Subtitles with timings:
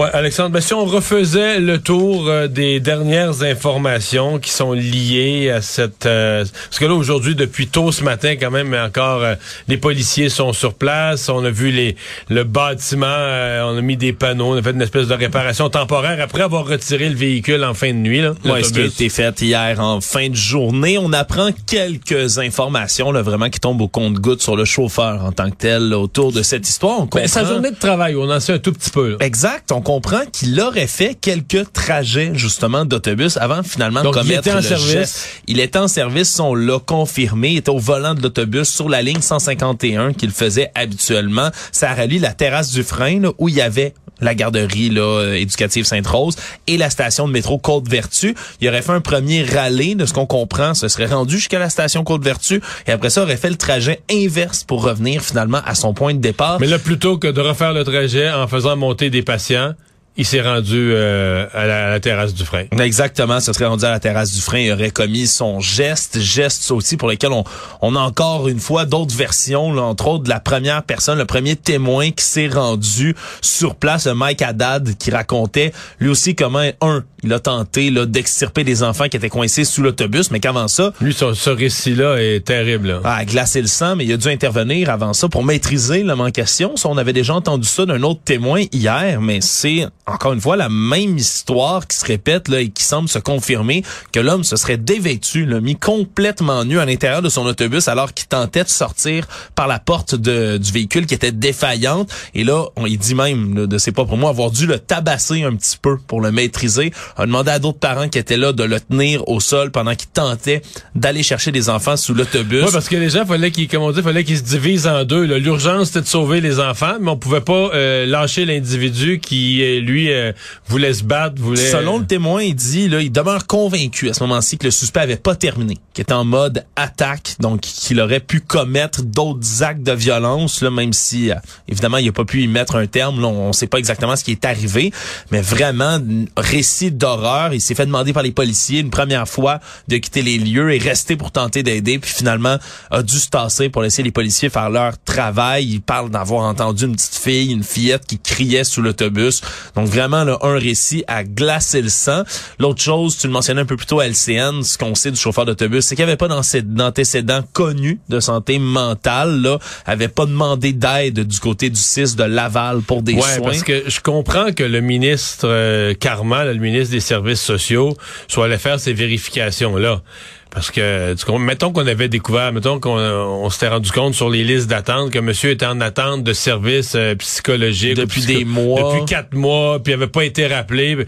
[0.00, 5.50] Ouais, Alexandre, ben, si on refaisait le tour euh, des dernières informations qui sont liées
[5.50, 6.06] à cette...
[6.06, 9.34] Euh, parce que là, aujourd'hui, depuis tôt ce matin, quand même, encore, euh,
[9.68, 11.28] les policiers sont sur place.
[11.28, 11.96] On a vu les
[12.30, 16.18] le bâtiment, on a mis des panneaux, on a fait une espèce de réparation temporaire
[16.22, 18.22] après avoir retiré le véhicule en fin de nuit.
[18.22, 20.96] Là, ouais, ce qui a été fait hier en fin de journée.
[20.96, 25.50] On apprend quelques informations, là, vraiment, qui tombent au compte-goutte sur le chauffeur en tant
[25.50, 27.00] que tel autour de cette histoire.
[27.00, 29.18] On ben, sa journée de travail, on en sait un tout petit peu.
[29.20, 29.70] Exact.
[29.72, 34.52] On comprend qu'il aurait fait quelques trajets justement d'autobus avant finalement de commettre il était
[34.52, 34.92] en le service.
[34.92, 35.28] geste.
[35.48, 37.50] Il était en service, on l'a confirmé.
[37.50, 41.50] Il était au volant de l'autobus sur la ligne 151 qu'il faisait habituellement.
[41.72, 45.34] Ça relie la terrasse du frein là, où il y avait la garderie là, euh,
[45.34, 48.36] éducative Sainte-Rose et la station de métro Côte-Vertu.
[48.60, 51.70] Il aurait fait un premier rallye, de ce qu'on comprend, ce serait rendu jusqu'à la
[51.70, 55.94] station Côte-Vertu et après ça aurait fait le trajet inverse pour revenir finalement à son
[55.94, 56.60] point de départ.
[56.60, 59.74] Mais là, plutôt que de refaire le trajet en faisant monter des patients,
[60.16, 62.64] il s'est rendu euh, à, la, à, la, terrasse du frein.
[62.78, 66.70] Exactement, ce serait rendu à la terrasse du frein, il aurait commis son geste, geste
[66.70, 67.44] aussi pour lequel on,
[67.80, 71.24] on a encore une fois d'autres versions, là, entre autres de la première personne, le
[71.24, 77.04] premier témoin qui s'est rendu sur place, Mike Haddad, qui racontait lui aussi comment, un,
[77.22, 80.92] il a tenté là, d'extirper des enfants qui étaient coincés sous l'autobus, mais qu'avant ça...
[81.00, 82.88] Lui, ce, ce récit-là est terrible.
[82.88, 83.00] Là.
[83.04, 86.30] A glacé le sang, mais il a dû intervenir avant ça pour maîtriser l'homme en
[86.30, 86.76] question.
[86.76, 90.56] Ça, on avait déjà entendu ça d'un autre témoin hier, mais c'est encore une fois
[90.56, 94.56] la même histoire qui se répète là, et qui semble se confirmer que l'homme se
[94.56, 98.68] serait dévêtu, là, mis complètement nu à l'intérieur de son autobus alors qu'il tentait de
[98.68, 102.10] sortir par la porte de, du véhicule qui était défaillante.
[102.34, 105.42] Et là, on il dit même là, de ses propres mots avoir dû le tabasser
[105.42, 106.92] un petit peu pour le maîtriser.
[107.16, 110.08] A demandé à d'autres parents qui étaient là de le tenir au sol pendant qu'il
[110.08, 110.62] tentait
[110.94, 112.64] d'aller chercher des enfants sous l'autobus.
[112.64, 115.04] Oui, parce que les gens fallait qu'ils, comme on dit, fallait qu'ils se divisent en
[115.04, 115.24] deux.
[115.24, 119.99] L'urgence c'était de sauver les enfants, mais on pouvait pas euh, lâcher l'individu qui lui
[120.08, 120.32] euh,
[120.66, 121.70] voulait se battre, voulait.
[121.70, 125.00] Selon le témoin, il dit là, il demeure convaincu à ce moment-ci que le suspect
[125.00, 129.82] avait pas terminé, qu'il était en mode attaque, donc qu'il aurait pu commettre d'autres actes
[129.82, 131.34] de violence, là, même si euh,
[131.68, 133.20] évidemment il a pas pu y mettre un terme.
[133.20, 134.92] Là, on sait pas exactement ce qui est arrivé,
[135.30, 135.98] mais vraiment
[136.36, 137.52] récit d'horreur.
[137.52, 140.78] Il s'est fait demander par les policiers une première fois de quitter les lieux et
[140.78, 142.56] rester pour tenter d'aider, puis finalement
[142.90, 145.66] a dû se tasser pour laisser les policiers faire leur travail.
[145.66, 149.40] Il parle d'avoir entendu une petite fille, une fillette qui criait sous l'autobus.
[149.74, 152.22] Donc vraiment là, un récit à glacer le sang.
[152.58, 155.18] L'autre chose, tu le mentionnais un peu plus tôt à LCN, ce qu'on sait du
[155.18, 160.26] chauffeur d'autobus, c'est qu'il n'y avait pas d'antécédents connus de santé mentale, là, avait pas
[160.26, 163.42] demandé d'aide du côté du CIS de Laval pour des ouais, soins.
[163.42, 167.96] parce que je comprends que le ministre euh, Carman, le ministre des Services sociaux,
[168.28, 170.02] soit allé faire ces vérifications-là.
[170.50, 174.42] Parce que, tu, mettons qu'on avait découvert, mettons qu'on on, s'était rendu compte sur les
[174.42, 177.96] listes d'attente que monsieur était en attente de services euh, psychologiques.
[177.96, 178.94] Depuis psycho des mois.
[178.94, 181.06] Depuis quatre mois, puis il avait pas été rappelé.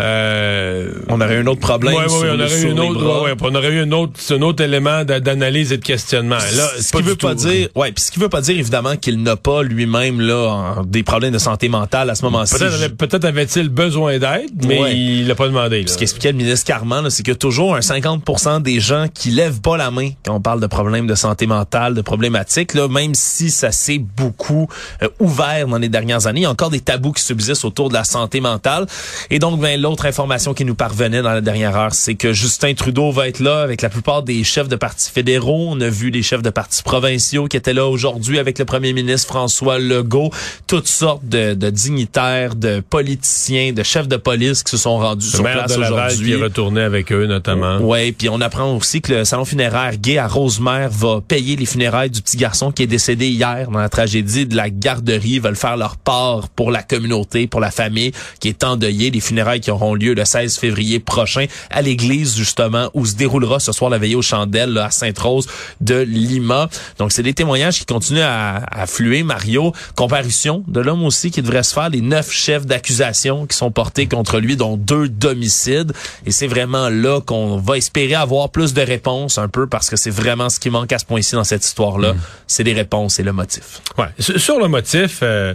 [0.00, 1.94] Euh, on aurait eu un autre problème.
[1.94, 4.62] Ouais, sur on, aurait eu un autre, ouais, on aurait eu un autre, un autre
[4.62, 6.36] élément d'analyse et de questionnement.
[6.36, 9.22] Là, ce qui veut pas dire, ouais, puis ce qui veut pas dire évidemment qu'il
[9.22, 12.56] n'a pas lui-même là des problèmes de santé mentale à ce moment-ci.
[12.58, 14.96] Peut-être peut avait-il besoin d'aide, mais ouais.
[14.96, 15.82] il l'a pas demandé.
[15.82, 15.88] Là.
[15.88, 19.76] Ce qu'expliquait le ministre Carman, c'est que toujours un 50% des gens qui lèvent pas
[19.76, 23.50] la main quand on parle de problèmes de santé mentale, de problématiques, là, même si
[23.50, 24.68] ça s'est beaucoup
[25.02, 27.88] euh, ouvert dans les dernières années, il y a encore des tabous qui subsistent autour
[27.88, 28.86] de la santé mentale.
[29.30, 32.74] Et donc, ben, l'autre information qui nous parvenait dans la dernière heure, c'est que Justin
[32.74, 35.66] Trudeau va être là avec la plupart des chefs de partis fédéraux.
[35.68, 38.92] On a vu des chefs de partis provinciaux qui étaient là aujourd'hui avec le premier
[38.92, 40.30] ministre François Legault.
[40.68, 45.26] Toutes sortes de, de dignitaires, de politiciens, de chefs de police qui se sont rendus
[45.26, 46.26] le sur maire place aujourd'hui.
[46.26, 47.78] qui est retourné avec eux notamment.
[47.78, 51.66] Ouais, puis on apprend aussi que le salon funéraire gay à Rosemère va payer les
[51.66, 55.30] funérailles du petit garçon qui est décédé hier dans la tragédie de la garderie.
[55.30, 59.10] Ils veulent faire leur part pour la communauté, pour la famille qui est endeuillée.
[59.10, 63.60] Les funérailles qui auront lieu le 16 février prochain à l'église justement où se déroulera
[63.60, 65.46] ce soir la veillée aux chandelles là, à Sainte-Rose
[65.80, 66.68] de Lima.
[66.98, 69.22] Donc c'est des témoignages qui continuent à, à affluer.
[69.22, 73.70] Mario, comparution de l'homme aussi qui devrait se faire les neuf chefs d'accusation qui sont
[73.70, 75.92] portés contre lui, dont deux d'homicide.
[76.26, 79.96] Et c'est vraiment là qu'on va espérer avoir plus de réponses un peu parce que
[79.96, 82.14] c'est vraiment ce qui manque à ce point-ci dans cette histoire-là.
[82.14, 82.20] Mm.
[82.46, 83.80] C'est les réponses et le motif.
[83.98, 84.06] Ouais.
[84.18, 85.54] Sur le motif, euh,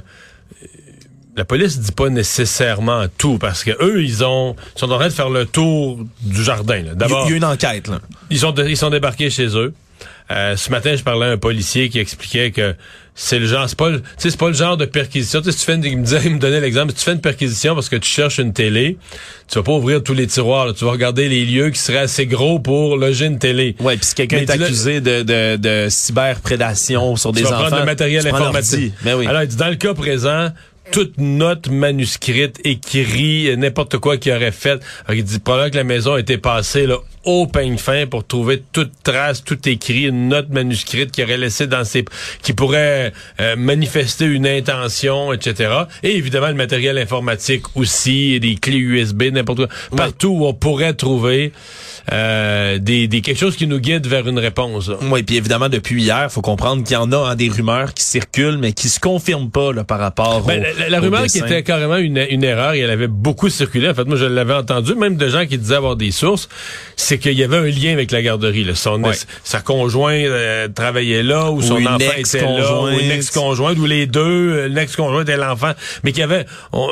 [1.36, 5.08] la police dit pas nécessairement tout parce que eux, ils ont ils sont en train
[5.08, 6.84] de faire le tour du jardin.
[6.94, 8.00] D'abord, il y a une enquête là.
[8.30, 9.74] Ils sont ils sont débarqués chez eux.
[10.32, 12.76] Euh, ce matin, je parlais à un policier qui expliquait que
[13.14, 15.40] c'est le genre, c'est pas, c'est pas le genre de perquisition.
[15.40, 17.04] Tu sais, si tu fais une, il me, disait, il me donnait l'exemple, si tu
[17.06, 18.98] fais une perquisition parce que tu cherches une télé,
[19.48, 20.74] tu vas pas ouvrir tous les tiroirs.
[20.74, 23.76] Tu vas regarder les lieux qui seraient assez gros pour loger une télé.
[23.80, 27.86] Ouais, puis si quelqu'un est accusé de, de, de cyberprédation sur des vas Prendre le
[27.86, 28.94] matériel informatique.
[29.04, 29.28] Mais oui.
[29.28, 30.50] Alors, il dit, dans le cas présent,
[30.92, 34.80] toute note manuscrite, écrit, n'importe quoi qu'il aurait fait.
[35.06, 38.26] Alors, il dit probablement que la maison a été passée là, au peigne fin pour
[38.26, 42.06] trouver toute trace, tout écrit, une note manuscrite qui aurait laissé dans ses...
[42.42, 45.74] qui pourrait euh, manifester une intention, etc.
[46.04, 49.68] Et évidemment, le matériel informatique aussi, des clés USB, n'importe quoi.
[49.98, 51.52] Partout où on pourrait trouver
[52.12, 54.92] euh, des, des, quelque chose qui nous guide vers une réponse.
[55.02, 58.04] Oui, puis évidemment, depuis hier, faut comprendre qu'il y en a hein, des rumeurs qui
[58.04, 61.64] circulent, mais qui se confirment pas là, par rapport ben, La, la rumeur qui était
[61.64, 63.90] carrément une, une erreur, et elle avait beaucoup circulé.
[63.90, 66.50] En fait, moi, je l'avais entendu, même de gens qui disaient avoir des sources,
[66.96, 68.64] c'est qu'il y avait un lien avec la garderie.
[68.64, 68.76] Là.
[68.76, 69.02] Son,
[69.44, 74.06] Sa conjointe euh, travaillait là, ou son enfant était là, ou une ex-conjointe, ou les
[74.06, 75.72] deux, euh, l'ex-conjointe et l'enfant,
[76.04, 76.46] mais qu'il y avait...
[76.72, 76.88] On,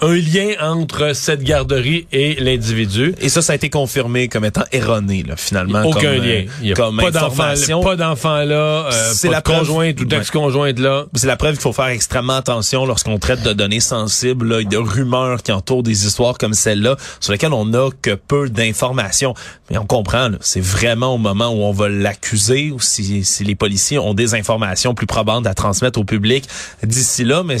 [0.00, 3.14] un lien entre cette garderie et l'individu.
[3.20, 5.82] Et ça, ça a été confirmé comme étant erroné, là, finalement.
[5.82, 6.44] Aucun lien.
[6.62, 10.78] Il y a comme pas d'enfant, pas d'enfant là, euh, c'est la conjointe ou d'ex-conjointe
[10.78, 11.06] là.
[11.14, 14.76] C'est la preuve qu'il faut faire extrêmement attention lorsqu'on traite de données sensibles, là, de
[14.76, 19.34] rumeurs qui entourent des histoires comme celle-là, sur lesquelles on n'a que peu d'informations.
[19.70, 23.54] Mais on comprend, c'est vraiment au moment où on va l'accuser ou si, si les
[23.54, 26.44] policiers ont des informations plus probantes à transmettre au public
[26.82, 27.58] d'ici là, mais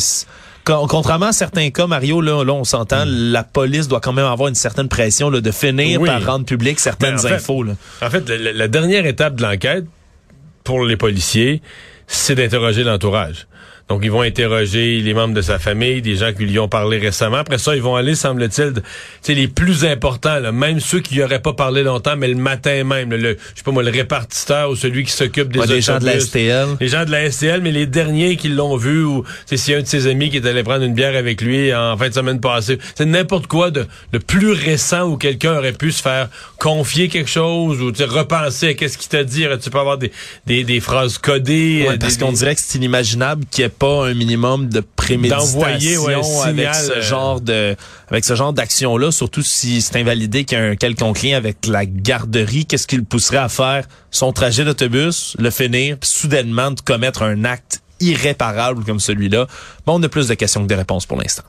[0.64, 3.32] contrairement à certains cas, Mario, là, là on s'entend, hmm.
[3.32, 6.80] la police doit quand même avoir une certaine pression là, de finir par rendre public
[6.80, 7.64] certaines ben, infos.
[8.02, 9.84] En fait, la dernière étape de l'enquête
[10.64, 11.62] pour les policiers,
[12.06, 13.46] c'est d'interroger l'entourage.
[13.90, 16.98] Donc, ils vont interroger les membres de sa famille, des gens qui lui ont parlé
[16.98, 17.38] récemment.
[17.38, 18.74] Après ça, ils vont aller, semble-t-il,
[19.34, 23.10] les plus importants, là, même ceux qui n'auraient pas parlé longtemps, mais le matin même,
[23.10, 26.06] le, je sais pas moi, le répartiteur ou celui qui s'occupe des Les gens de
[26.06, 26.68] la STL.
[26.80, 29.86] Les gens de la STL, mais les derniers qui l'ont vu ou c'est un de
[29.86, 32.78] ses amis qui est allé prendre une bière avec lui en fin de semaine passée.
[32.94, 33.86] C'est n'importe quoi de
[34.26, 36.28] plus récent où quelqu'un aurait pu se faire
[36.58, 39.46] confier quelque chose ou repenser à qu'est-ce qu'il t'a dit.
[39.60, 40.12] Tu peux avoir des,
[40.46, 41.86] des, des phrases codées.
[41.88, 45.62] Ouais, parce qu'on dirait que c'est inimaginable qu'il n'y ait pas un minimum de préméditation
[46.42, 47.74] avec ce euh, genre de
[48.08, 51.36] avec ce genre d'action là surtout si c'est invalidé qu'il y a un quelconque lien
[51.36, 52.66] avec la garderie.
[52.66, 57.44] Qu'est-ce qu'il pousserait à faire son trajet d'autobus le finir puis soudainement de commettre un
[57.44, 59.46] acte irréparable comme celui-là?
[59.86, 61.44] Bon on a plus de questions que de réponses pour l'instant